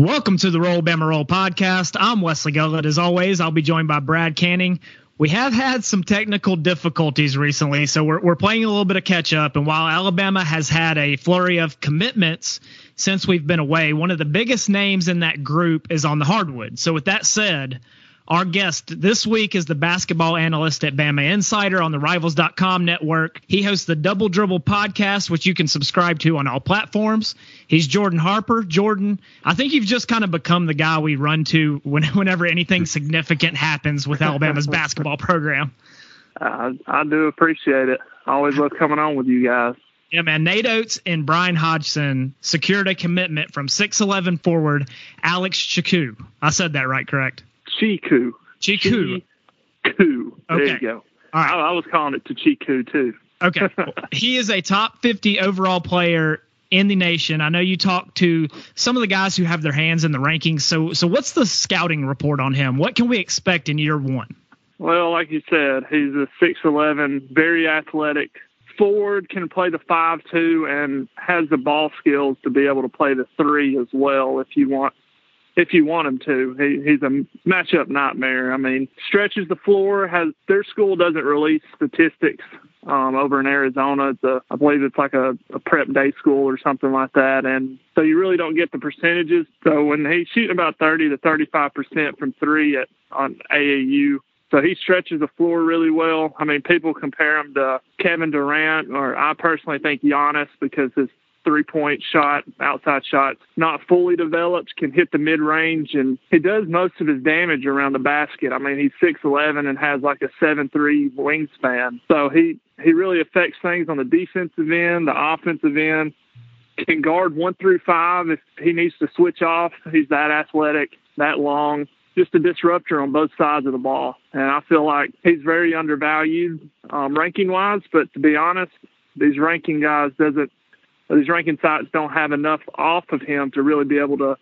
[0.00, 1.94] Welcome to the Roll Bama Roll podcast.
[2.00, 2.86] I'm Wesley Gullett.
[2.86, 4.80] As always, I'll be joined by Brad Canning.
[5.18, 9.04] We have had some technical difficulties recently, so we're, we're playing a little bit of
[9.04, 9.56] catch up.
[9.56, 12.60] And while Alabama has had a flurry of commitments
[12.96, 16.24] since we've been away, one of the biggest names in that group is on the
[16.24, 16.78] hardwood.
[16.78, 17.80] So, with that said,
[18.30, 23.40] our guest this week is the basketball analyst at Bama Insider on the Rivals.com network.
[23.48, 27.34] He hosts the Double Dribble podcast, which you can subscribe to on all platforms.
[27.66, 28.62] He's Jordan Harper.
[28.62, 32.46] Jordan, I think you've just kind of become the guy we run to when, whenever
[32.46, 35.74] anything significant happens with Alabama's basketball program.
[36.40, 38.00] I, I do appreciate it.
[38.26, 39.74] I always love coming on with you guys.
[40.12, 40.44] Yeah, man.
[40.44, 44.88] Nate Oats and Bryan Hodgson secured a commitment from 6'11 forward
[45.20, 46.16] Alex Chukwu.
[46.40, 47.42] I said that right, correct?
[47.78, 48.32] Tchikou.
[48.60, 49.22] Tchikou.
[49.84, 50.32] Tchikou.
[50.48, 50.72] There okay.
[50.72, 51.04] you go.
[51.32, 51.50] All right.
[51.50, 53.14] I, I was calling it Tchikou too.
[53.42, 53.68] Okay.
[54.12, 57.40] he is a top 50 overall player in the nation.
[57.40, 60.18] I know you talked to some of the guys who have their hands in the
[60.18, 60.62] rankings.
[60.62, 62.76] So, so what's the scouting report on him?
[62.76, 64.36] What can we expect in year one?
[64.78, 68.30] Well, like you said, he's a 6'11", very athletic
[68.78, 72.88] forward, can play the 5 2, and has the ball skills to be able to
[72.88, 74.94] play the three as well if you want
[75.56, 76.54] if you want him to.
[76.58, 78.52] He, he's a matchup nightmare.
[78.52, 80.06] I mean, stretches the floor.
[80.06, 82.44] Has their school doesn't release statistics
[82.86, 84.10] um, over in Arizona.
[84.10, 87.44] It's a, I believe it's like a, a prep day school or something like that,
[87.44, 89.46] and so you really don't get the percentages.
[89.64, 94.18] So when he's shooting about 30 to 35 percent from three at on AAU.
[94.50, 96.34] So he stretches the floor really well.
[96.38, 101.08] I mean, people compare him to Kevin Durant, or I personally think Giannis because his
[101.44, 106.38] three point shot, outside shot, not fully developed, can hit the mid range, and he
[106.38, 108.52] does most of his damage around the basket.
[108.52, 112.92] I mean, he's six eleven and has like a seven three wingspan, so he he
[112.92, 116.12] really affects things on the defensive end, the offensive end.
[116.86, 119.72] Can guard one through five if he needs to switch off.
[119.92, 124.16] He's that athletic, that long just a disruptor on both sides of the ball.
[124.32, 127.82] And I feel like he's very undervalued um, ranking wise.
[127.92, 128.72] But to be honest,
[129.16, 130.50] these ranking guys doesn't
[131.16, 134.36] these ranking sites don't have enough off of him to really be able to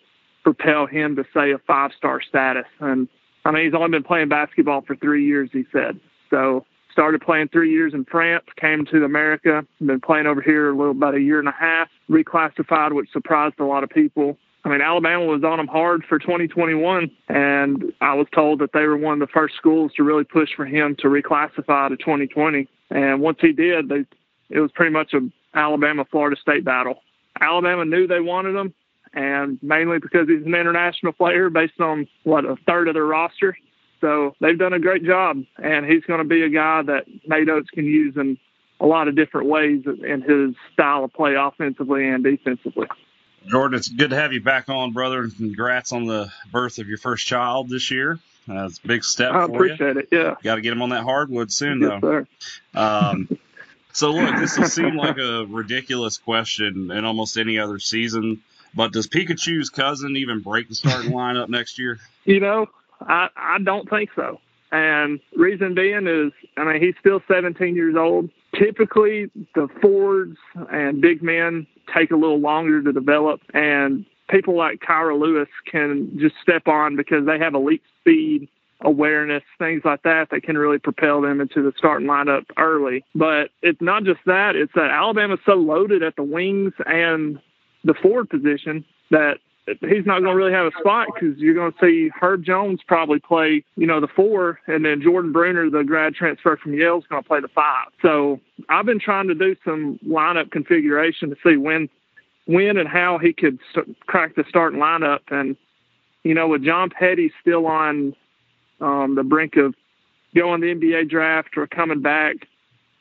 [0.45, 2.67] propel him to say a five star status.
[2.81, 3.09] And
[3.45, 5.99] I mean, he's only been playing basketball for three years, he said.
[6.31, 10.77] So started playing three years in France, came to America, been playing over here a
[10.77, 14.37] little about a year and a half, reclassified, which surprised a lot of people.
[14.65, 18.83] I mean, Alabama was on him hard for 2021, and I was told that they
[18.83, 22.69] were one of the first schools to really push for him to reclassify to 2020.
[22.91, 24.05] And once he did, they,
[24.51, 25.21] it was pretty much a
[25.55, 27.03] Alabama Florida State battle.
[27.41, 28.75] Alabama knew they wanted him,
[29.13, 33.57] and mainly because he's an international player based on what a third of their roster.
[34.01, 37.49] So they've done a great job, and he's going to be a guy that Nate
[37.49, 38.39] Oats can use in
[38.81, 42.87] a lot of different ways in his style of play, offensively and defensively.
[43.49, 45.23] Jordan, it's good to have you back on, brother.
[45.23, 48.19] And Congrats on the birth of your first child this year.
[48.47, 49.33] That's a big step.
[49.33, 50.01] I appreciate you.
[50.01, 50.09] it.
[50.11, 52.27] Yeah, got to get him on that hardwood soon, yes, though.
[52.75, 53.29] Um,
[53.93, 58.43] so look, this will seem like a ridiculous question in almost any other season,
[58.75, 61.99] but does Pikachu's cousin even break the starting lineup next year?
[62.25, 62.67] You know,
[63.01, 64.41] I I don't think so.
[64.71, 68.31] And reason being is, I mean, he's still 17 years old.
[68.55, 70.37] Typically, the forwards
[70.71, 76.19] and big men take a little longer to develop, and people like Kira Lewis can
[76.19, 78.49] just step on because they have elite speed
[78.83, 83.05] awareness, things like that, that can really propel them into the starting lineup early.
[83.15, 87.39] But it's not just that, it's that Alabama's so loaded at the wings and
[87.85, 89.39] the forward position that
[89.81, 92.81] he's not going to really have a spot because you're going to see Herb Jones
[92.87, 96.99] probably play, you know, the four, and then Jordan Bruner, the grad transfer from Yale,
[96.99, 97.89] is going to play the five.
[98.03, 101.89] So I've been trying to do some lineup configuration to see when,
[102.47, 105.21] when and how he could st- crack the starting lineup.
[105.31, 105.57] And
[106.23, 108.15] you know, with John Petty still on
[108.81, 109.75] um, the brink of
[110.35, 112.37] going the NBA draft or coming back,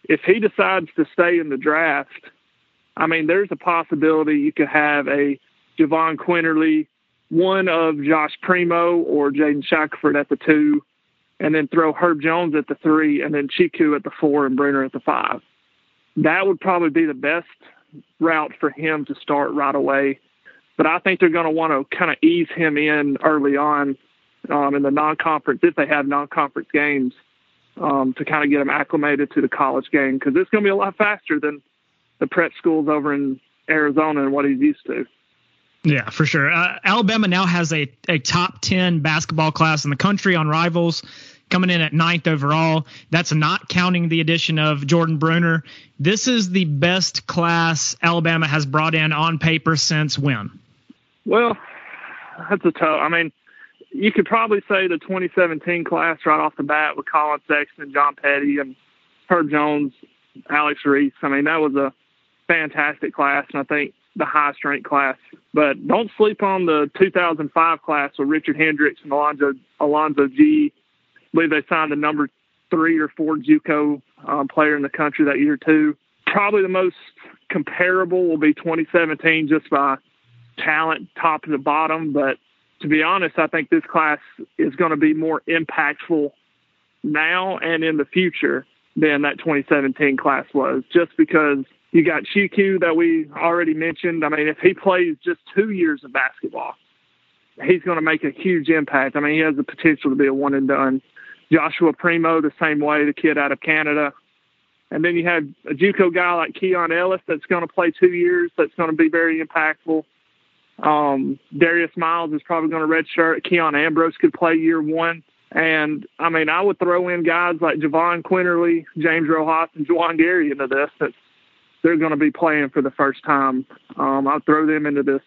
[0.05, 2.11] if he decides to stay in the draft,
[2.95, 5.39] I mean, there's a possibility you could have a
[5.77, 6.88] Jahvon Quinerly,
[7.29, 10.81] one of Josh Primo or Jaden Shackelford at the two,
[11.39, 14.56] and then throw Herb Jones at the three, and then Tchikou at the four and
[14.56, 15.41] Bruner at the five.
[16.15, 17.45] That would probably be the best
[18.19, 20.19] route for him to start right away.
[20.77, 23.97] But I think they're going to want to kind of ease him in early on
[24.49, 27.13] um, in the non-conference if they have non-conference games
[27.77, 30.67] um, to kind of get them acclimated to the college game because it's going to
[30.67, 31.61] be a lot faster than
[32.19, 33.39] the prep schools over in
[33.69, 35.05] Arizona and what he's used to.
[35.83, 36.51] Yeah, for sure.
[36.51, 41.03] Uh, Alabama now has a, a top 10 basketball class in the country on rivals,
[41.50, 42.88] coming in at ninth overall.
[43.11, 45.63] That's not counting the addition of Jordan Bruner.
[46.00, 50.59] This is the best class Alabama has brought in on paper since when?
[51.25, 51.57] Well,
[52.50, 53.00] that's a tough.
[53.01, 53.31] I mean,
[53.97, 58.15] you could probably say the 2017 class right off the bat with Collin Sexton, John
[58.15, 58.75] Petty, and
[59.27, 59.91] Herb Jones,
[60.51, 61.13] Alex Reese.
[61.23, 61.91] I mean, that was a
[62.47, 65.17] fantastic class, and I think the highest ranked class.
[65.53, 70.71] But don't sleep on the 2005 class with Richard Hendrix and Alonzo Alonzo Gee.
[71.15, 72.29] I believe they signed the number
[72.69, 75.97] three or four JUCO um, player in the country that year too.
[76.27, 76.95] Probably the most
[77.50, 79.97] comparable will be 2017 just by
[80.57, 82.13] talent, top to bottom.
[82.13, 82.38] But
[82.81, 84.19] to be honest, I think this class
[84.57, 86.31] is going to be more impactful
[87.03, 88.65] now and in the future
[88.95, 94.25] than that 2017 class was, just because you got Chukwu that we already mentioned.
[94.25, 96.75] I mean, if he plays just two years of basketball,
[97.63, 99.15] he's going to make a huge impact.
[99.15, 101.01] I mean, he has the potential to be a one and done.
[101.51, 104.13] Joshua Primo, the same way, the kid out of Canada.
[104.91, 108.13] And then you have a JUCO guy like Keon Ellis that's going to play two
[108.13, 108.51] years.
[108.57, 110.03] That's going to be very impactful.
[110.83, 113.44] Um, Darius Miles is probably going to redshirt.
[113.44, 115.24] Keon Ambrose could play year one.
[115.51, 120.18] And I mean, I would throw in guys like Jahvon Quinerly, James Rojas, and Juwan
[120.18, 120.89] Gary into this.
[121.00, 121.12] That
[121.83, 123.65] they're going to be playing for the first time.
[123.95, 125.21] Um, I'll throw them into this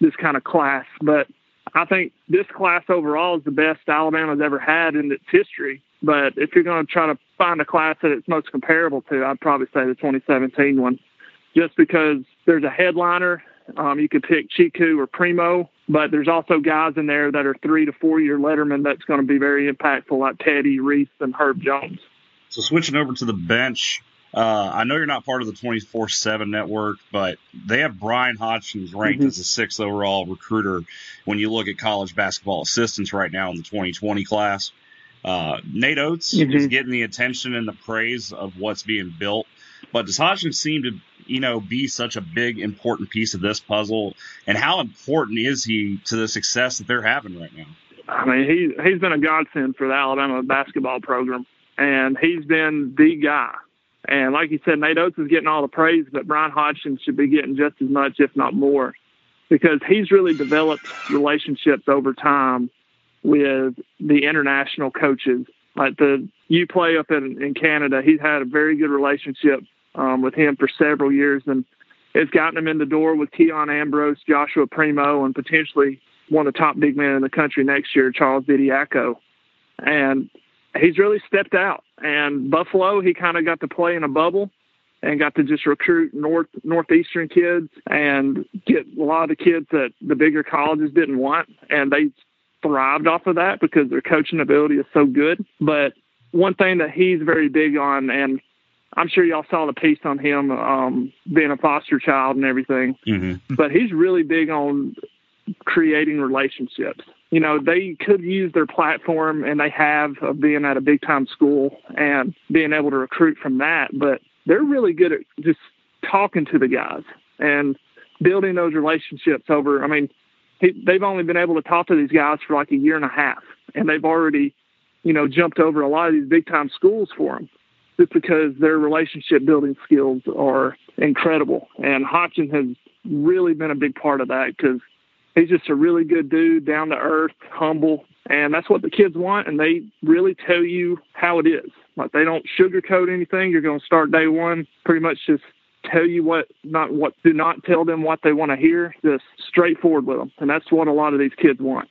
[0.00, 0.84] this kind of class.
[1.00, 1.28] But
[1.74, 5.82] I think this class overall is the best Alabama's ever had in its history.
[6.02, 9.24] But if you're going to try to find a class that it's most comparable to,
[9.24, 10.98] I'd probably say the 2017 one,
[11.56, 13.42] just because there's a headliner.
[13.76, 17.54] Um, you could pick Tchikou or Primo, but there's also guys in there that are
[17.62, 21.34] three to four year letterman that's going to be very impactful, like Teddy Reese and
[21.34, 22.00] Herb Jones.
[22.48, 26.08] So switching over to the bench, uh, I know you're not part of the 24
[26.08, 29.28] 7 network, but they have Bryan Hodgson ranked mm-hmm.
[29.28, 30.82] as a sixth overall recruiter
[31.24, 34.70] when you look at college basketball assistants right now in the 2020 class.
[35.24, 36.52] Uh, Nate Oats mm-hmm.
[36.52, 39.46] is getting the attention and the praise of what's being built,
[39.92, 40.92] but does Hodgson seem to,
[41.28, 44.14] you know, be such a big, important piece of this puzzle?
[44.46, 47.66] And how important is he to the success that they're having right now?
[48.08, 51.46] I mean, he, he's been a godsend for the Alabama basketball program,
[51.76, 53.52] and he's been the guy
[54.08, 57.16] and like you said, Nate Oats is getting all the praise, but Bryan Hodgson should
[57.16, 58.94] be getting just as much, if not more,
[59.50, 62.70] because he's really developed relationships over time
[63.22, 65.46] with the international coaches.
[65.76, 69.60] Like the you play up in, in Canada, he's had a very good relationship
[69.94, 71.64] um, with him for several years, and
[72.14, 76.52] it's gotten him in the door with Keon Ambrose, Joshua Primo, and potentially one of
[76.52, 79.16] the top big men in the country next year, Charles Bediako.
[79.78, 80.28] And
[80.78, 81.84] he's really stepped out.
[81.98, 84.50] And Buffalo, he kind of got to play in a bubble
[85.02, 89.66] and got to just recruit north northeastern kids and get a lot of the kids
[89.70, 92.10] that the bigger colleges didn't want, and they
[92.62, 95.44] thrived off of that because their coaching ability is so good.
[95.60, 95.92] But
[96.32, 98.40] one thing that he's very big on, and
[98.94, 102.96] I'm sure y'all saw the piece on him um, being a foster child and everything,
[103.06, 103.54] mm-hmm.
[103.54, 104.96] but he's really big on
[105.64, 110.76] creating relationships you know, they could use their platform and they have of being at
[110.76, 113.90] a big time school and being able to recruit from that.
[113.92, 115.58] But they're really good at just
[116.10, 117.02] talking to the guys
[117.38, 117.76] and
[118.22, 119.84] building those relationships over.
[119.84, 120.08] I mean,
[120.60, 123.04] he, they've only been able to talk to these guys for like a year and
[123.04, 123.42] a half,
[123.74, 124.54] and they've already,
[125.02, 127.50] you know, jumped over a lot of these big time schools for them
[127.98, 131.68] just because their relationship building skills are incredible.
[131.82, 132.66] And Hodgson has
[133.10, 134.80] really been a big part of that because
[135.34, 139.16] he's just a really good dude, down to earth, humble, and that's what the kids
[139.16, 139.48] want.
[139.48, 141.70] And they really tell you how it is.
[141.96, 143.50] Like they don't sugarcoat anything.
[143.50, 145.42] You're going to start day one pretty much just
[145.90, 148.94] tell you what not what do not tell them what they want to hear.
[149.04, 151.88] Just straightforward with them, and that's what a lot of these kids want.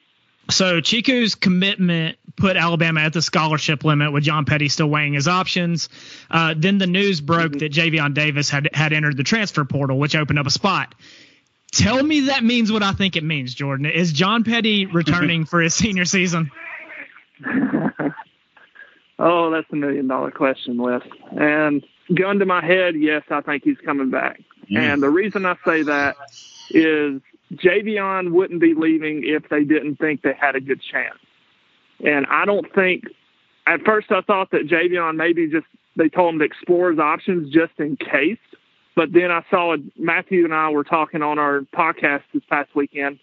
[0.49, 5.27] So Chukwu's commitment put Alabama at the scholarship limit with John Petty still weighing his
[5.27, 5.89] options.
[6.31, 7.59] Uh, then the news broke mm-hmm.
[7.59, 10.95] that Javian Davis had had entered the transfer portal, which opened up a spot.
[11.71, 13.85] Tell me that means what I think it means, Jordan.
[13.87, 16.49] Is John Petty returning for his senior season?
[19.19, 21.01] oh, that's a million dollar question, Wes.
[21.31, 24.41] And gun to my head, yes, I think he's coming back.
[24.71, 24.77] Mm.
[24.77, 26.15] And the reason I say that
[26.69, 27.21] is
[27.53, 31.17] Javian wouldn't be leaving if they didn't think they had a good chance.
[32.05, 33.05] And I don't think
[33.65, 37.51] at first I thought that Javian maybe just they told him to explore his options
[37.51, 38.37] just in case.
[38.95, 43.19] But then I saw Matthew and I were talking on our podcast this past weekend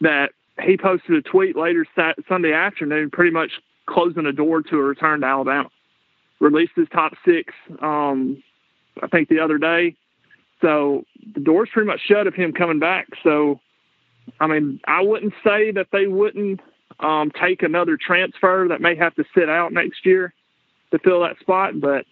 [0.00, 0.30] that
[0.62, 3.52] he posted a tweet later sat, Sunday afternoon, pretty much
[3.86, 5.70] closing the door to a return to Alabama.
[6.40, 8.42] Released his top six, um,
[9.02, 9.96] I think the other day.
[10.60, 11.04] So
[11.34, 13.06] the door's pretty much shut of him coming back.
[13.22, 13.60] So,
[14.40, 16.60] I mean, I wouldn't say that they wouldn't
[17.00, 20.32] um, take another transfer that may have to sit out next year
[20.92, 22.04] to fill that spot, but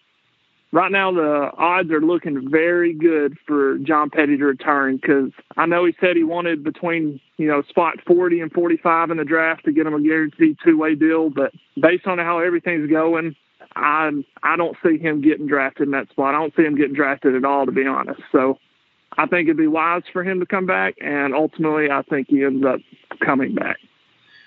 [0.73, 5.67] right now the odds are looking very good for John Petty to return because I
[5.67, 9.65] know he said he wanted between you know spot 40 and 45 in the draft
[9.67, 13.37] to get him a guaranteed two way deal, but based on how everything's going,
[13.77, 14.11] I
[14.43, 16.35] I don't see him getting drafted in that spot.
[16.35, 18.21] I don't see him getting drafted at all, to be honest.
[18.33, 18.59] So
[19.17, 22.45] I think it'd be wise for him to come back, and ultimately, I think he
[22.45, 22.81] ends up
[23.21, 23.77] coming back.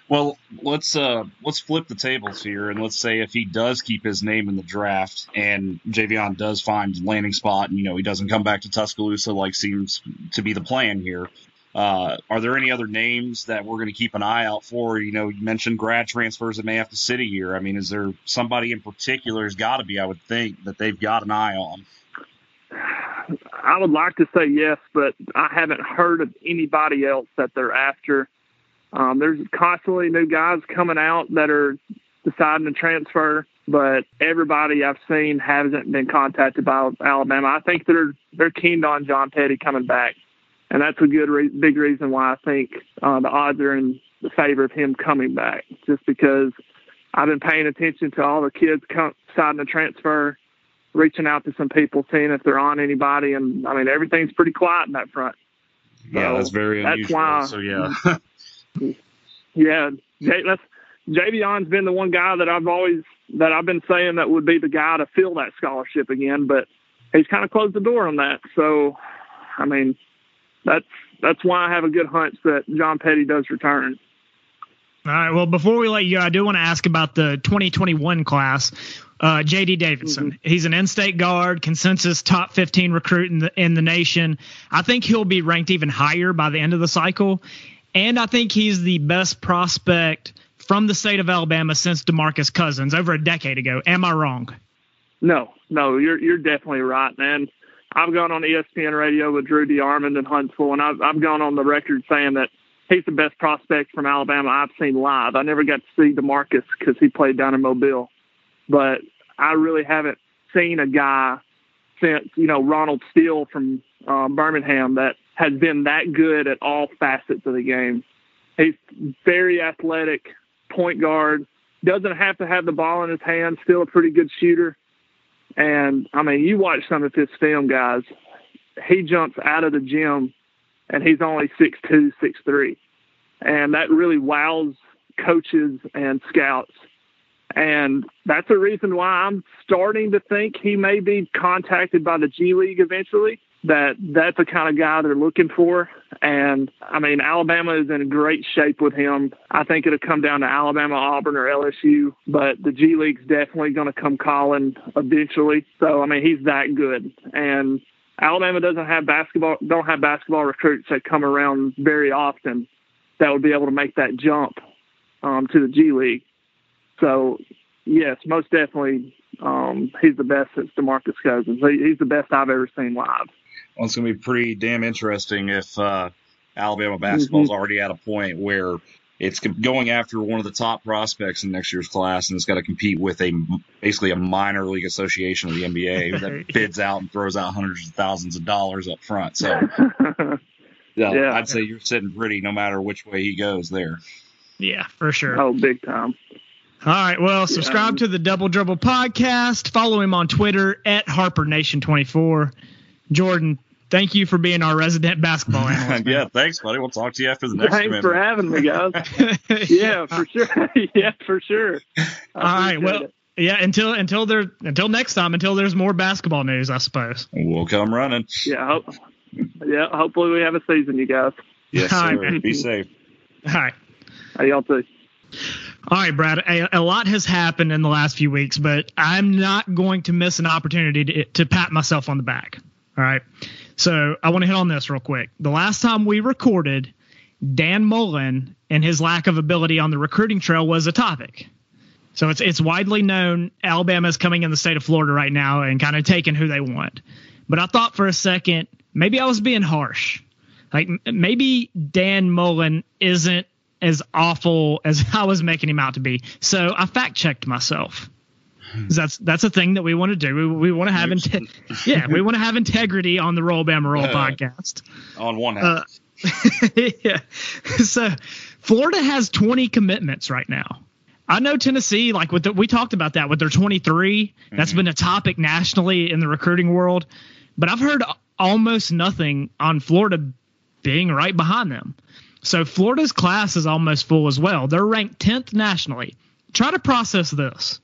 [0.08, 4.04] Well, let's uh, let's flip the tables here, and let's say if he does keep
[4.04, 8.04] his name in the draft, and Javian does find landing spot, and you know he
[8.04, 10.02] doesn't come back to Tuscaloosa like seems
[10.34, 11.28] to be the plan here.
[11.74, 14.98] Uh, are there any other names that we're going to keep an eye out for?
[14.98, 17.56] You know, you mentioned grad transfers that may have to city here.
[17.56, 19.44] I mean, is there somebody in particular?
[19.44, 21.86] Has got to be, I would think, that they've got an eye on.
[23.66, 27.74] I would like to say yes, but I haven't heard of anybody else that they're
[27.74, 28.30] after.
[28.94, 31.78] Um, there's constantly new guys coming out that are
[32.24, 37.48] deciding to transfer, but everybody I've seen hasn't been contacted by Alabama.
[37.48, 40.16] I think they're they're keen on John Petty coming back,
[40.70, 44.00] and that's a good re- big reason why I think uh, the odds are in
[44.22, 45.66] the favor of him coming back.
[45.86, 46.52] Just because
[47.16, 50.38] I've been paying attention to all the kids come, deciding to transfer,
[50.96, 54.52] reaching out to some people, seeing if they're on anybody, and I mean everything's pretty
[54.52, 55.36] quiet in that front.
[56.12, 57.04] Yeah, that's very unusual.
[57.04, 58.18] That's why, so yeah.
[59.54, 59.90] yeah,
[60.22, 60.62] Jay, that's
[61.08, 63.04] Javian's been the one guy that I've always
[63.36, 66.68] that I've been saying that would be the guy to fill that scholarship again, but
[67.14, 68.40] he's kind of closed the door on that.
[68.56, 68.98] So,
[69.58, 69.96] I mean,
[70.64, 70.86] that's
[71.22, 73.98] that's why I have a good hunch that John Petty does return.
[75.06, 75.32] All right.
[75.32, 78.72] Well, before we let you go, I do want to ask about the 2021 class.
[79.18, 79.78] Uh, J.D.
[79.78, 80.32] Davidson.
[80.32, 80.50] Mm-hmm.
[80.50, 84.38] He's an in-state guard, consensus top 15 recruit in the in the nation.
[84.70, 87.42] I think he'll be ranked even higher by the end of the cycle.
[87.94, 92.94] And I think he's the best prospect from the state of Alabama since DeMarcus Cousins
[92.94, 93.82] over a decade ago.
[93.86, 94.54] Am I wrong?
[95.22, 97.48] No, no, you're you're definitely right, man.
[97.94, 101.56] I've gone on ESPN radio with Drew DeArmond in Huntsville, and I've I've gone on
[101.56, 102.50] the record saying that
[102.90, 105.36] he's the best prospect from Alabama I've seen live.
[105.36, 108.10] I never got to see DeMarcus because he played down in Mobile,
[108.70, 109.00] but
[109.38, 110.18] I really haven't
[110.54, 111.38] seen a guy
[112.02, 116.88] since you know Ronald Steele from um, Birmingham that has been that good at all
[117.00, 118.04] facets of the game.
[118.58, 118.76] He's
[119.26, 120.28] very athletic,
[120.72, 121.46] point guard,
[121.84, 124.78] doesn't have to have the ball in his hand, still a pretty good shooter.
[125.58, 128.04] And I mean, you watch some of his film, guys.
[128.88, 130.34] He jumps out of the gym
[130.90, 132.78] and he's only six two, six three,
[133.42, 134.76] And that really wows
[135.24, 136.74] coaches and scouts.
[137.56, 142.28] And that's a reason why I'm starting to think he may be contacted by the
[142.28, 145.90] G League eventually that that's the kind of guy they're looking for.
[146.22, 149.34] And I mean, Alabama is in great shape with him.
[149.52, 153.72] I think it'll come down to Alabama, Auburn, or LSU, but the G League's definitely
[153.72, 155.66] going to come calling eventually.
[155.80, 157.12] So I mean, he's that good.
[157.34, 157.82] And
[158.20, 162.68] Alabama doesn't have basketball, don't have basketball recruits that come around very often
[163.20, 164.54] that would be able to make that jump
[165.24, 166.24] um, to the G League.
[167.00, 167.38] So
[167.86, 171.60] yes, most definitely, um, he's the best since DeMarcus Cousins.
[171.62, 173.28] He, he's the best I've ever seen live.
[173.78, 176.10] Well, it's going to be pretty damn interesting if uh,
[176.56, 177.58] Alabama basketball is mm-hmm.
[177.58, 178.76] already at a point where
[179.20, 182.56] it's going after one of the top prospects in next year's class, and it's got
[182.56, 183.32] to compete with a
[183.82, 187.88] basically a minor league association of the NBA that bids out and throws out hundreds
[187.88, 189.38] of thousands of dollars up front.
[189.38, 189.48] So,
[190.96, 194.00] yeah, yeah, I'd say you're sitting pretty no matter which way he goes there.
[194.58, 195.40] Yeah, for sure.
[195.40, 196.16] Oh, big time.
[196.86, 197.20] All right.
[197.20, 198.06] Well, subscribe yeah.
[198.06, 199.70] to the Double Dribble podcast.
[199.72, 202.52] Follow him on Twitter at Harper Nation 24.
[203.12, 203.58] Jordan,
[203.90, 206.08] thank you for being our resident basketball analyst.
[206.08, 206.80] yeah, thanks, buddy.
[206.80, 207.74] We'll talk to you after the next.
[207.74, 208.92] Thanks for having me, guys.
[209.70, 210.72] yeah, for sure.
[210.96, 211.82] yeah, for sure.
[212.36, 212.82] All right.
[212.82, 213.04] Well.
[213.04, 213.14] It.
[213.38, 217.28] Yeah, until until there until next time, until there's more basketball news, I suppose.
[217.34, 218.26] We'll come running.
[218.46, 218.86] Yeah, hope,
[219.34, 219.90] yeah.
[219.92, 221.34] Hopefully, we have a season, you guys.
[221.72, 222.16] Yes, sir.
[222.16, 222.88] Right, Be safe.
[223.46, 223.74] All right.
[224.38, 224.86] How y'all too.
[225.90, 226.40] All right, Brad.
[226.40, 230.14] A, a, lot has happened in the last few weeks, but I'm not going to
[230.14, 232.58] miss an opportunity to, to pat myself on the back.
[232.98, 233.22] All right.
[233.76, 235.30] So I want to hit on this real quick.
[235.40, 236.94] The last time we recorded,
[237.54, 241.48] Dan Mullen and his lack of ability on the recruiting trail was a topic.
[242.14, 245.64] So it's it's widely known Alabama is coming in the state of Florida right now
[245.64, 247.02] and kind of taking who they want.
[247.50, 250.24] But I thought for a second maybe I was being harsh.
[250.74, 253.46] Like maybe Dan Mullen isn't
[253.82, 256.22] as awful as I was making him out to be.
[256.40, 258.10] So I fact checked myself.
[258.90, 260.36] That's that's a thing that we want to do.
[260.36, 261.48] We, we want to have inte-
[261.88, 264.82] yeah, we want to have integrity on the Roll Bama Roll uh, podcast.
[265.18, 265.68] On one hand.
[265.68, 265.84] Uh,
[267.04, 267.20] yeah.
[267.78, 268.10] So
[268.62, 270.82] Florida has 20 commitments right now.
[271.28, 274.28] I know Tennessee, like with the, we talked about that with their 23.
[274.28, 274.56] Mm-hmm.
[274.56, 277.06] That's been a topic nationally in the recruiting world,
[277.58, 278.04] but I've heard
[278.38, 280.32] almost nothing on Florida
[280.84, 281.96] being right behind them.
[282.44, 284.68] So Florida's class is almost full as well.
[284.68, 286.16] They're ranked 10th nationally.
[286.54, 287.80] Try to process this.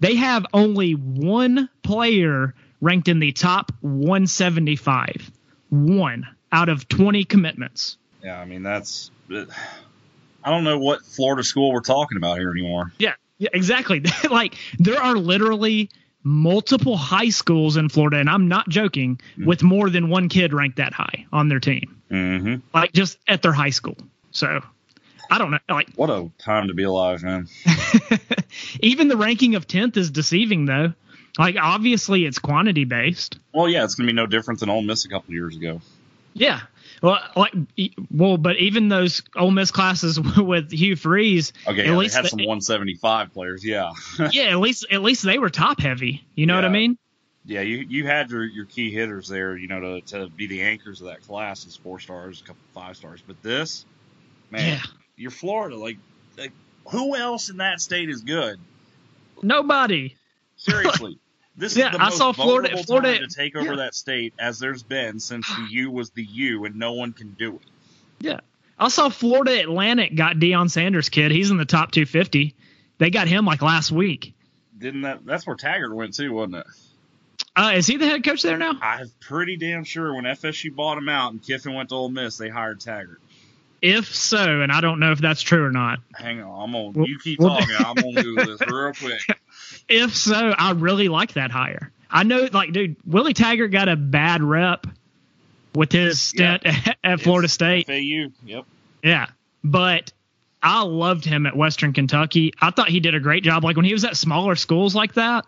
[0.00, 5.30] They have only one player ranked in the top 175.
[5.70, 7.96] One out of 20 commitments.
[8.22, 12.92] Yeah, I mean that's I don't know what Florida school we're talking about here anymore.
[12.98, 14.02] Yeah, yeah, exactly.
[14.30, 15.90] like there are literally
[16.22, 19.46] multiple high schools in Florida, and I'm not joking, mm-hmm.
[19.46, 22.00] with more than one kid ranked that high on their team.
[22.10, 22.56] Mm-hmm.
[22.74, 23.96] Like just at their high school.
[24.30, 24.60] So
[25.30, 25.58] I don't know.
[25.68, 27.48] Like what a time to be alive, man.
[28.80, 30.92] Even the ranking of tenth is deceiving, though.
[31.38, 33.38] Like obviously it's quantity based.
[33.52, 35.80] Well, yeah, it's gonna be no different than Ole Miss a couple years ago.
[36.32, 36.60] Yeah,
[37.02, 37.52] well, like,
[38.10, 42.22] well, but even those Ole Miss classes with Hugh Freeze, okay, at yeah, least they
[42.22, 43.64] had some 175 players.
[43.64, 43.92] Yeah,
[44.32, 46.24] yeah, at least at least they were top heavy.
[46.34, 46.62] You know yeah.
[46.62, 46.98] what I mean?
[47.44, 49.56] Yeah, you you had your, your key hitters there.
[49.56, 52.62] You know, to to be the anchors of that class as four stars, a couple
[52.74, 53.22] five stars.
[53.26, 53.84] But this,
[54.50, 54.82] man, yeah.
[55.16, 55.76] You're Florida.
[55.76, 55.98] Like,
[56.38, 56.52] like
[56.86, 58.58] who else in that state is good?
[59.42, 60.16] Nobody.
[60.56, 61.18] Seriously.
[61.58, 63.76] This yeah, is the I most saw Florida, Florida to take over yeah.
[63.76, 67.30] that state as there's been since the U was the U, and no one can
[67.30, 67.62] do it.
[68.20, 68.40] Yeah,
[68.78, 71.30] I saw Florida Atlantic got Deion Sanders kid.
[71.30, 72.54] He's in the top 250.
[72.98, 74.34] They got him like last week.
[74.76, 75.24] Didn't that?
[75.24, 76.66] That's where Taggart went too, wasn't it?
[77.56, 78.72] Uh, is he the head coach there now?
[78.82, 82.36] I'm pretty damn sure when FSU bought him out and Kiffin went to Ole Miss,
[82.36, 83.22] they hired Taggart.
[83.86, 86.00] If so, and I don't know if that's true or not.
[86.12, 87.76] Hang on, I'm gonna well, you keep well, talking.
[87.78, 89.20] I'm gonna do this real quick.
[89.88, 91.92] if so, I really like that hire.
[92.10, 94.88] I know, like, dude, Willie Taggart got a bad rep
[95.72, 97.86] with his stint at, at Florida State.
[97.86, 98.64] FAU, yep.
[99.04, 99.26] Yeah,
[99.62, 100.12] but
[100.60, 102.54] I loved him at Western Kentucky.
[102.60, 103.62] I thought he did a great job.
[103.62, 105.46] Like when he was at smaller schools like that,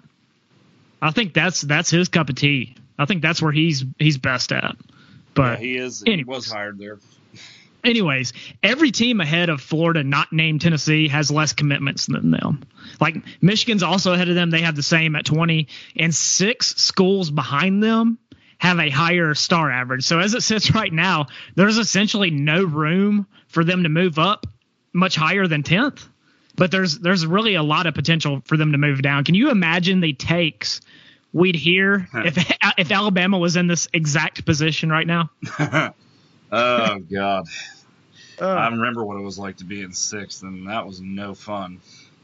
[1.03, 2.77] I think that's that's his cup of tea.
[3.01, 4.77] I think that's where he's he's best at.
[5.35, 6.05] But yeah, he is.
[6.07, 6.19] Anyways.
[6.19, 6.99] He was hired there.
[7.85, 8.33] Anyways,
[8.63, 12.65] every team ahead of Florida, not named Tennessee, has less commitments than them.
[13.01, 14.51] Like Michigan's also ahead of them.
[14.51, 18.19] They have the same at 20, and six schools behind them
[18.59, 20.05] have a higher star average.
[20.05, 24.47] So as it sits right now, there's essentially no room for them to move up
[24.93, 26.07] much higher than 10th.
[26.57, 29.23] But there's there's really a lot of potential for them to move down.
[29.23, 30.81] Can you imagine the takes
[31.33, 32.37] we'd hear if
[32.79, 35.31] if Alabama was in this exact position right now?
[36.53, 37.47] oh God.
[38.41, 41.35] Uh, I remember what it was like to be in sixth, and that was no
[41.35, 41.81] fun.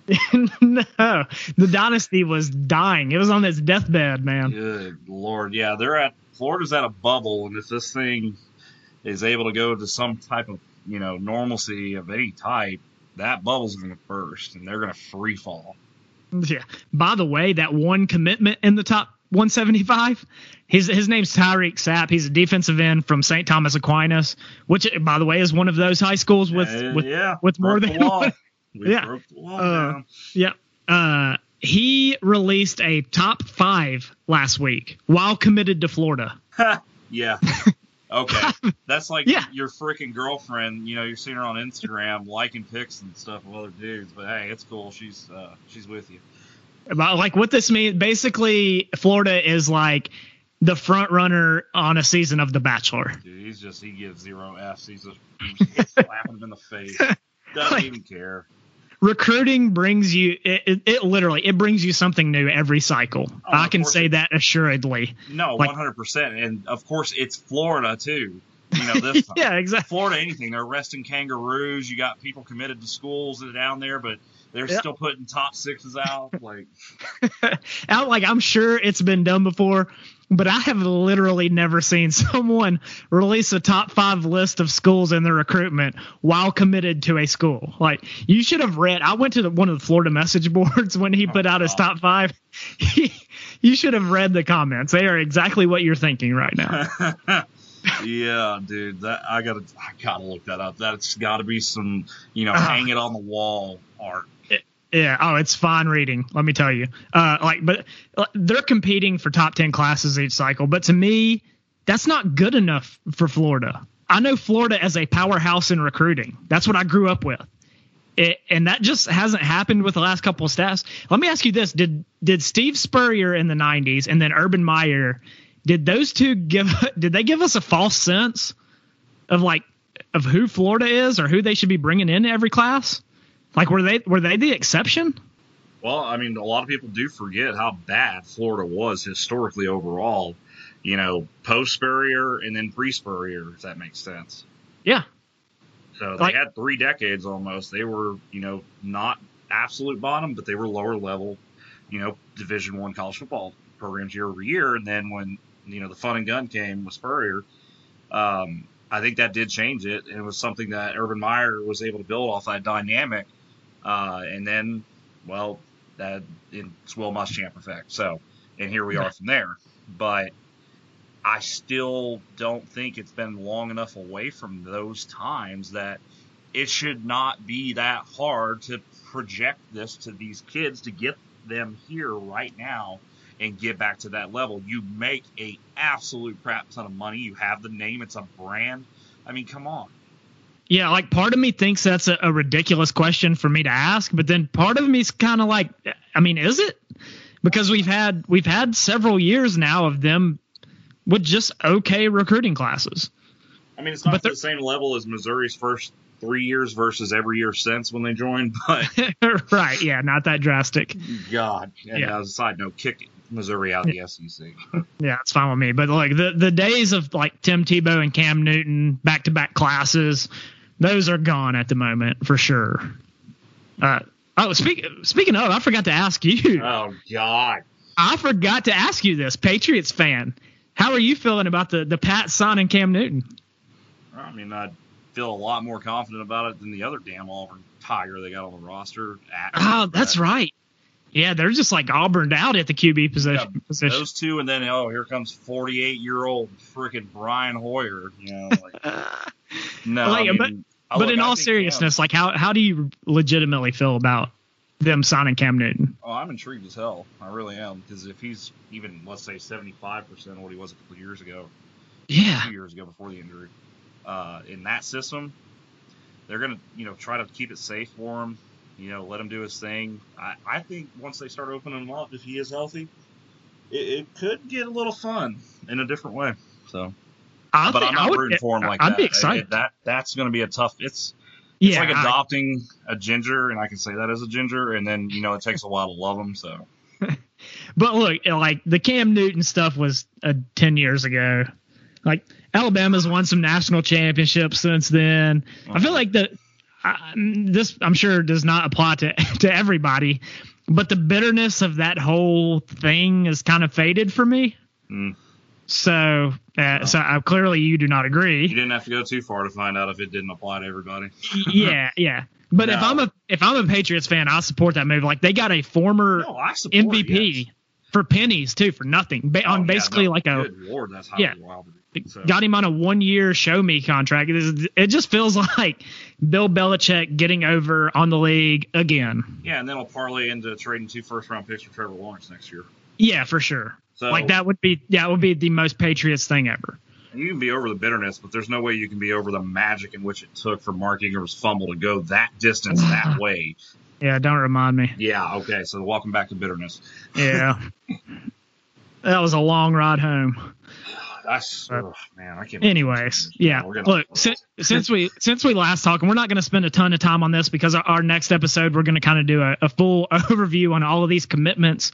[0.60, 1.24] no,
[1.56, 3.12] the dynasty was dying.
[3.12, 4.50] It was on its deathbed, man.
[4.50, 8.36] Good lord, yeah, they're at Florida's at a bubble, and if this thing
[9.02, 12.80] is able to go to some type of you know normalcy of any type,
[13.16, 15.76] that bubble's going to burst, and they're going to free fall.
[16.32, 16.62] Yeah.
[16.92, 20.24] By the way, that one commitment in the top 175.
[20.66, 22.08] His his name's Tyreak Sapp.
[22.08, 23.46] He's a defensive end from St.
[23.46, 27.04] Thomas Aquinas, which by the way is one of those high schools with uh, with
[27.04, 28.32] yeah, with more than one,
[28.74, 30.00] yeah uh,
[30.32, 30.52] yeah.
[30.88, 36.38] Uh, he released a top five last week while committed to Florida.
[37.10, 37.38] yeah.
[38.10, 38.50] Okay.
[38.86, 39.44] That's like yeah.
[39.50, 43.56] your freaking girlfriend, you know, you're seeing her on Instagram liking pics and stuff of
[43.56, 44.92] other dudes, but hey, it's cool.
[44.92, 46.20] She's uh, she's with you
[46.88, 47.96] about like what this means.
[47.96, 50.10] Basically, Florida is like
[50.60, 53.12] the front runner on a season of The Bachelor.
[53.22, 54.86] Dude, he's just he gives zero F's.
[54.86, 56.96] He's just he's slapping him in the face.
[57.54, 58.46] Doesn't like, even care.
[59.00, 63.30] Recruiting brings you it, it, it, literally it brings you something new every cycle.
[63.30, 65.14] Oh, I can say that assuredly.
[65.28, 68.40] No, one hundred percent, and of course it's Florida too.
[68.72, 69.28] You know this.
[69.36, 69.88] yeah, exactly.
[69.88, 71.90] Florida, anything they're arresting kangaroos.
[71.90, 74.18] You got people committed to schools that are down there, but
[74.54, 76.40] they're still putting top sixes out.
[76.40, 76.68] Like,
[77.88, 79.88] out like I'm sure it's been done before,
[80.30, 82.78] but I have literally never seen someone
[83.10, 87.74] release a top five list of schools in their recruitment while committed to a school.
[87.80, 89.02] Like, you should have read.
[89.02, 91.60] I went to the, one of the Florida message boards when he oh, put out
[91.60, 92.32] his top five.
[93.60, 94.92] you should have read the comments.
[94.92, 96.86] They are exactly what you're thinking right now.
[98.04, 100.78] yeah, dude, that I gotta, I gotta look that up.
[100.78, 104.26] That's got to be some, you know, uh, hang it on the wall art.
[104.94, 105.16] Yeah.
[105.20, 106.24] Oh, it's fine reading.
[106.32, 106.86] Let me tell you.
[107.12, 107.84] Uh, like, but
[108.16, 110.68] uh, they're competing for top ten classes each cycle.
[110.68, 111.42] But to me,
[111.84, 113.86] that's not good enough for Florida.
[114.08, 116.38] I know Florida as a powerhouse in recruiting.
[116.46, 117.40] That's what I grew up with.
[118.16, 120.84] It, and that just hasn't happened with the last couple of staffs.
[121.10, 124.62] Let me ask you this: Did did Steve Spurrier in the '90s and then Urban
[124.62, 125.20] Meyer?
[125.66, 126.68] Did those two give?
[126.98, 128.54] Did they give us a false sense
[129.28, 129.64] of like
[130.12, 133.02] of who Florida is or who they should be bringing in every class?
[133.56, 135.18] Like were they were they the exception?
[135.82, 140.34] Well, I mean, a lot of people do forget how bad Florida was historically overall.
[140.82, 144.44] You know, post Spurrier and then pre Spurrier, if that makes sense.
[144.82, 145.02] Yeah.
[145.98, 147.70] So they like, had three decades almost.
[147.70, 149.18] They were, you know, not
[149.50, 151.38] absolute bottom, but they were lower level,
[151.88, 154.74] you know, Division One college football programs year over year.
[154.74, 157.44] And then when you know the fun and gun came with Spurrier,
[158.10, 161.82] um, I think that did change it, and it was something that Urban Meyer was
[161.82, 163.26] able to build off that dynamic.
[163.84, 164.84] Uh, and then,
[165.26, 165.58] well,
[165.96, 167.92] that it's Will Muschamp effect.
[167.92, 168.20] So,
[168.58, 169.56] and here we are from there.
[169.98, 170.32] But
[171.24, 176.00] I still don't think it's been long enough away from those times that
[176.52, 178.78] it should not be that hard to
[179.10, 181.16] project this to these kids to get
[181.46, 183.00] them here right now
[183.40, 184.62] and get back to that level.
[184.66, 187.18] You make a absolute crap ton of money.
[187.18, 188.02] You have the name.
[188.02, 188.84] It's a brand.
[189.26, 189.88] I mean, come on.
[190.66, 194.10] Yeah, like part of me thinks that's a, a ridiculous question for me to ask,
[194.14, 195.70] but then part of me is kind of like,
[196.14, 196.80] I mean, is it?
[197.42, 200.38] Because we've had we've had several years now of them
[201.06, 203.10] with just okay recruiting classes.
[203.76, 207.52] I mean, it's not the same level as Missouri's first three years versus every year
[207.52, 208.88] since when they joined, but
[209.52, 210.96] right, yeah, not that drastic.
[211.30, 212.18] God, and yeah.
[212.18, 214.46] as a side note, kick Missouri out of the SEC.
[214.98, 215.72] yeah, it's fine with me.
[215.72, 219.54] But like the the days of like Tim Tebow and Cam Newton back to back
[219.54, 220.28] classes,
[220.80, 222.80] those are gone at the moment for sure.
[223.80, 224.00] Uh,
[224.36, 226.62] oh, speak, speaking of, I forgot to ask you.
[226.62, 227.62] Oh God,
[227.96, 230.34] I forgot to ask you this, Patriots fan.
[230.74, 233.24] How are you feeling about the the Pat and Cam Newton?
[234.16, 234.70] I mean, I
[235.12, 238.44] feel a lot more confident about it than the other damn Auburn Tiger they got
[238.44, 239.18] on the roster.
[239.54, 240.52] oh, that's right.
[241.14, 243.52] Yeah, they're just like Auburned out at the QB position.
[243.54, 243.98] Yeah, position.
[243.98, 248.10] Those two, and then oh, here comes forty-eight-year-old freaking Brian Hoyer.
[248.18, 248.84] You know, like,
[249.86, 250.50] no, like, I mean, but,
[250.90, 254.30] but look, in all seriousness, like how how do you legitimately feel about
[254.80, 255.96] them signing Cam Newton?
[256.02, 257.06] Oh, I'm intrigued as hell.
[257.20, 260.72] I really am because if he's even let's say seventy-five percent of what he was
[260.72, 261.48] a couple years ago,
[262.08, 263.50] yeah, two years ago before the injury,
[264.04, 265.32] uh, in that system,
[266.26, 268.36] they're gonna you know try to keep it safe for him
[268.78, 270.00] you know, let him do his thing.
[270.18, 272.88] I, I think once they start opening him up, if he is healthy,
[273.70, 276.32] it, it could get a little fun in a different way.
[276.68, 276.92] So,
[277.52, 278.98] I but I'm not would, rooting for him like I'd that.
[278.98, 279.44] be excited.
[279.44, 280.74] It, that that's going to be a tough.
[280.80, 281.14] It's
[281.60, 284.72] it's yeah, like adopting I, a ginger, and I can say that as a ginger,
[284.72, 286.34] and then you know it takes a while to love them.
[286.34, 286.66] So,
[287.76, 291.44] but look, like the Cam Newton stuff was uh, ten years ago.
[292.04, 295.44] Like Alabama's won some national championships since then.
[295.70, 295.92] I feel uh-huh.
[295.92, 296.36] like the
[297.16, 300.20] this I'm sure does not apply to to everybody,
[300.68, 304.56] but the bitterness of that whole thing is kind of faded for me.
[304.90, 305.16] Mm.
[305.66, 308.42] So, uh, so uh, clearly you do not agree.
[308.42, 310.66] You didn't have to go too far to find out if it didn't apply to
[310.66, 311.08] everybody.
[311.52, 312.24] yeah, yeah.
[312.52, 312.74] But no.
[312.74, 315.02] if I'm a if I'm a Patriots fan, I support that move.
[315.02, 317.54] Like they got a former no, support, MVP yes.
[317.92, 321.10] for pennies too, for nothing, ba- oh, on basically yeah, no, like a Lord, that's
[321.18, 321.34] yeah.
[322.06, 322.24] So.
[322.24, 324.30] Got him on a one year show me contract.
[324.30, 325.82] It, is, it just feels like
[326.28, 329.40] Bill Belichick getting over on the league again.
[329.42, 332.52] Yeah, and then I'll parlay into trading two first round picks for Trevor Lawrence next
[332.52, 332.64] year.
[332.98, 333.76] Yeah, for sure.
[333.96, 336.78] So, like that would be that would be the most Patriots thing ever.
[337.14, 339.40] You can be over the bitterness, but there's no way you can be over the
[339.40, 343.56] magic in which it took for Mark Ingram's fumble to go that distance that way.
[344.00, 344.92] Yeah, don't remind me.
[344.98, 345.64] Yeah, okay.
[345.64, 346.80] So welcome back to bitterness.
[347.14, 347.58] Yeah.
[349.02, 350.53] that was a long ride home.
[351.24, 352.38] That's oh, man.
[352.38, 352.64] I can't.
[352.64, 353.62] Anyways, yeah.
[353.62, 356.70] Look, since, since we since we last talked, and we're not going to spend a
[356.70, 359.26] ton of time on this because our, our next episode we're going to kind of
[359.26, 361.92] do a, a full overview on all of these commitments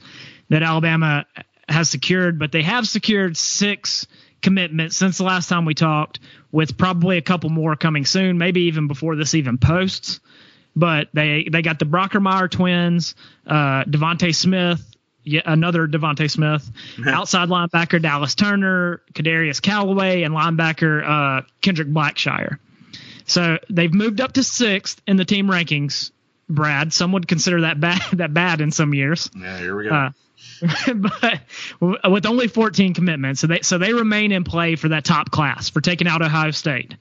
[0.49, 1.25] that Alabama
[1.69, 2.39] has secured.
[2.39, 4.05] But they have secured six
[4.41, 6.19] commitments since the last time we talked,
[6.51, 10.19] with probably a couple more coming soon, maybe even before this even posts.
[10.75, 13.15] But they they got the Brockermeyer twins,
[13.47, 14.90] uh, DeVonta Smith,
[15.23, 16.69] yet another Devonte Smith,
[17.07, 22.57] outside linebacker Dallas Turner, Kadarius Calloway, and linebacker uh, Kendrick Blackshire.
[23.25, 26.11] So they've moved up to sixth in the team rankings.
[26.49, 29.29] Brad, some would consider that bad that bad in some years.
[29.35, 29.95] Yeah, here we go.
[29.95, 30.09] Uh,
[30.95, 31.39] but
[32.09, 35.69] with only 14 commitments, so they so they remain in play for that top class
[35.69, 36.95] for taking out Ohio State.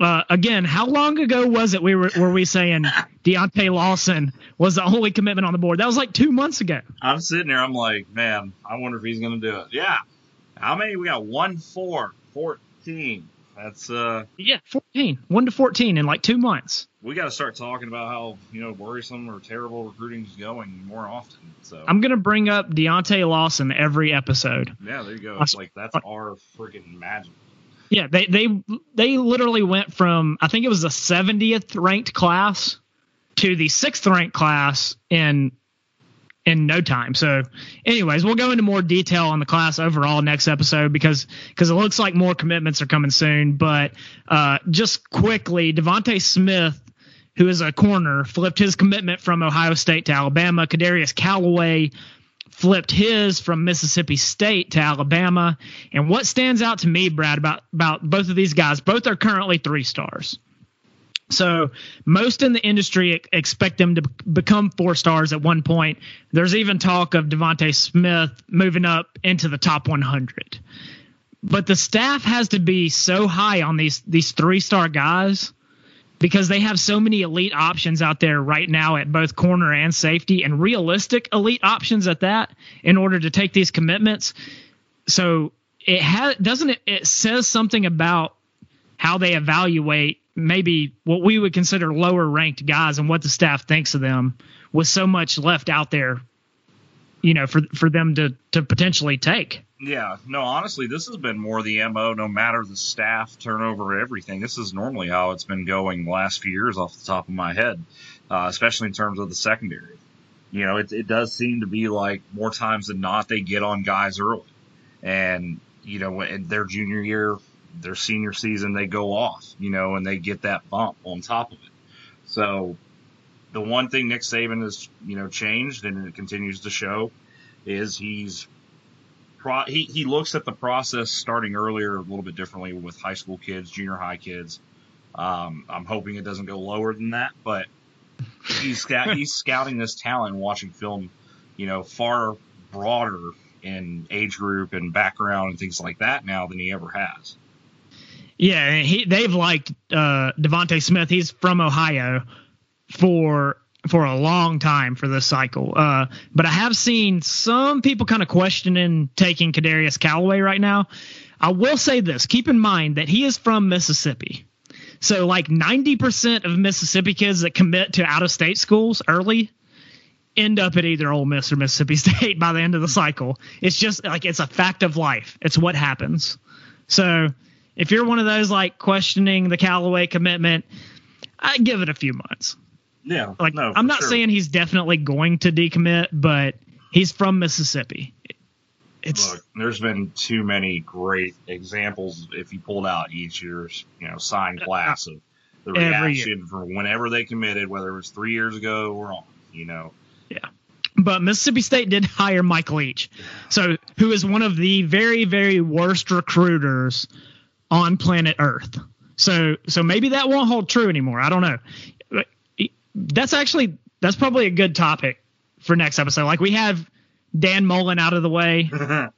[0.00, 2.84] Uh, again, how long ago was it we were were we saying
[3.24, 5.80] Deontae Lawson was the only commitment on the board?
[5.80, 6.80] That was like two months ago.
[7.00, 9.66] I'm sitting there, I'm like, man, I wonder if he's gonna do it.
[9.70, 9.98] Yeah.
[10.56, 10.96] How many?
[10.96, 13.28] We got one, four, 14.
[13.56, 16.88] That's uh yeah, 14, one to 14 in like two months.
[17.02, 20.86] We got to start talking about how you know worrisome or terrible recruiting is going
[20.86, 21.52] more often.
[21.62, 24.74] So I'm gonna bring up Deontae Lawson every episode.
[24.82, 25.38] Yeah, there you go.
[25.42, 27.32] It's like that's our freaking magic.
[27.92, 28.48] Yeah, they they
[28.94, 32.78] they literally went from I think it was the 70th ranked class
[33.36, 35.52] to the sixth ranked class in
[36.46, 37.12] in no time.
[37.14, 37.42] So,
[37.84, 41.74] anyways, we'll go into more detail on the class overall next episode because because it
[41.74, 43.58] looks like more commitments are coming soon.
[43.58, 43.92] But
[44.26, 46.80] uh, just quickly, Devonte Smith,
[47.36, 50.66] who is a corner, flipped his commitment from Ohio State to Alabama.
[50.66, 51.90] Kadarius Calloway
[52.52, 55.58] flipped his from Mississippi State to Alabama.
[55.92, 59.16] And what stands out to me, Brad, about about both of these guys, both are
[59.16, 60.38] currently three stars.
[61.30, 61.70] So
[62.04, 65.98] most in the industry expect them to become four stars at one point.
[66.30, 70.58] There's even talk of Devonte Smith moving up into the top 100.
[71.42, 75.52] But the staff has to be so high on these these three star guys
[76.22, 79.92] because they have so many elite options out there right now at both corner and
[79.92, 82.50] safety and realistic elite options at that
[82.84, 84.32] in order to take these commitments.
[85.08, 88.36] So it doesn't it, it says something about
[88.96, 93.66] how they evaluate maybe what we would consider lower ranked guys and what the staff
[93.66, 94.38] thinks of them
[94.72, 96.20] with so much left out there
[97.20, 100.16] you know for for them to to potentially take yeah.
[100.26, 104.40] No honestly this has been more the mo no matter the staff turnover everything.
[104.40, 107.34] This is normally how it's been going the last few years off the top of
[107.34, 107.84] my head
[108.30, 109.98] uh, especially in terms of the secondary.
[110.50, 113.62] You know it, it does seem to be like more times than not they get
[113.62, 114.44] on guys early.
[115.02, 117.36] And you know in their junior year
[117.80, 121.52] their senior season they go off, you know, and they get that bump on top
[121.52, 121.72] of it.
[122.26, 122.76] So
[123.52, 127.10] the one thing Nick Saban has, you know, changed and it continues to show
[127.66, 128.46] is he's
[129.42, 133.14] pro- he, he looks at the process starting earlier a little bit differently with high
[133.14, 134.60] school kids, junior high kids.
[135.14, 137.66] Um, I'm hoping it doesn't go lower than that, but
[138.60, 141.10] he's he's scouting this talent, watching film,
[141.56, 142.36] you know, far
[142.70, 143.20] broader
[143.62, 147.36] in age group and background and things like that now than he ever has.
[148.38, 151.10] Yeah, he they've liked uh, DeVonta Smith.
[151.10, 152.22] He's from Ohio
[152.90, 153.56] for
[153.88, 155.72] for a long time for this cycle.
[155.74, 160.88] Uh, but I have seen some people kind of questioning taking Kadarius Calloway right now.
[161.40, 164.46] I will say this: keep in mind that he is from Mississippi.
[165.00, 169.50] So, like 90% of Mississippi kids that commit to out of state schools early
[170.36, 173.38] end up at either Ole Miss or Mississippi State by the end of the cycle.
[173.60, 175.38] It's just like it's a fact of life.
[175.42, 176.38] It's what happens.
[176.86, 177.28] So,
[177.74, 180.64] if you're one of those like questioning the Calloway commitment,
[181.36, 182.56] I give it a few months.
[183.04, 184.08] Yeah, like no, I'm not sure.
[184.08, 186.54] saying he's definitely going to decommit, but
[186.92, 188.14] he's from Mississippi.
[189.02, 192.28] It's Look, there's been too many great examples.
[192.32, 195.20] If you pulled out each year's, you know, sign uh, class of
[195.64, 199.64] the reaction from whenever they committed, whether it was three years ago or on, you
[199.64, 199.92] know.
[200.28, 200.38] yeah.
[200.96, 203.10] But Mississippi State did hire Mike Leach,
[203.48, 207.08] so who is one of the very very worst recruiters
[207.70, 208.78] on planet Earth.
[209.16, 211.20] So so maybe that won't hold true anymore.
[211.20, 211.58] I don't know.
[212.94, 215.22] That's actually that's probably a good topic
[215.60, 216.26] for next episode.
[216.26, 216.88] Like we have
[217.38, 218.70] Dan Mullen out of the way.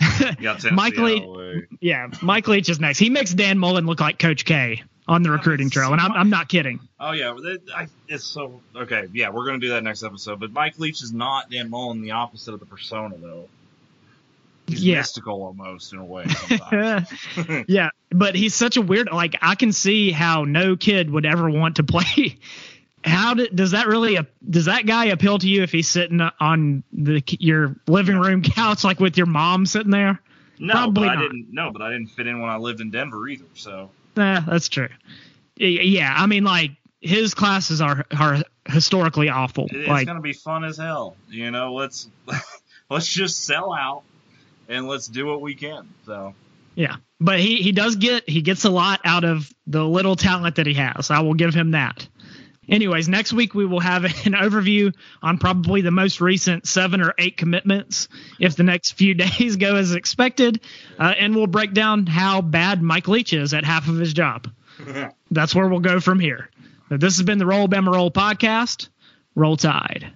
[0.72, 1.24] Mike Leach,
[1.80, 2.98] yeah, Mike Leach is next.
[2.98, 6.30] He makes Dan Mullen look like Coach K on the recruiting trail, and I'm, I'm
[6.30, 6.80] not kidding.
[6.98, 7.36] Oh yeah,
[8.08, 9.08] it's so okay.
[9.12, 10.40] Yeah, we're gonna do that next episode.
[10.40, 13.48] But Mike Leach is not Dan Mullen, the opposite of the persona though.
[14.66, 14.96] He's yeah.
[14.96, 16.24] mystical almost in a way.
[17.68, 19.10] yeah, but he's such a weird.
[19.12, 22.38] Like I can see how no kid would ever want to play.
[23.04, 26.82] How did, does that really does that guy appeal to you if he's sitting on
[26.92, 30.20] the your living room couch like with your mom sitting there?
[30.58, 31.48] No, Probably but I didn't.
[31.50, 33.44] No, but I didn't fit in when I lived in Denver either.
[33.54, 33.90] So.
[34.16, 34.88] Yeah, that's true.
[35.56, 39.66] Yeah, I mean, like his classes are are historically awful.
[39.70, 41.16] It's like, gonna be fun as hell.
[41.28, 42.08] You know, let's
[42.90, 44.02] let's just sell out
[44.68, 45.88] and let's do what we can.
[46.06, 46.34] So
[46.74, 50.56] yeah, but he he does get he gets a lot out of the little talent
[50.56, 51.10] that he has.
[51.10, 52.08] I will give him that.
[52.68, 57.14] Anyways, next week we will have an overview on probably the most recent seven or
[57.18, 58.08] eight commitments
[58.40, 60.60] if the next few days go as expected,
[60.98, 64.50] uh, and we'll break down how bad Mike Leach is at half of his job.
[65.30, 66.50] That's where we'll go from here.
[66.88, 68.88] But this has been the Roll Bama Roll podcast.
[69.34, 70.12] Roll Tide.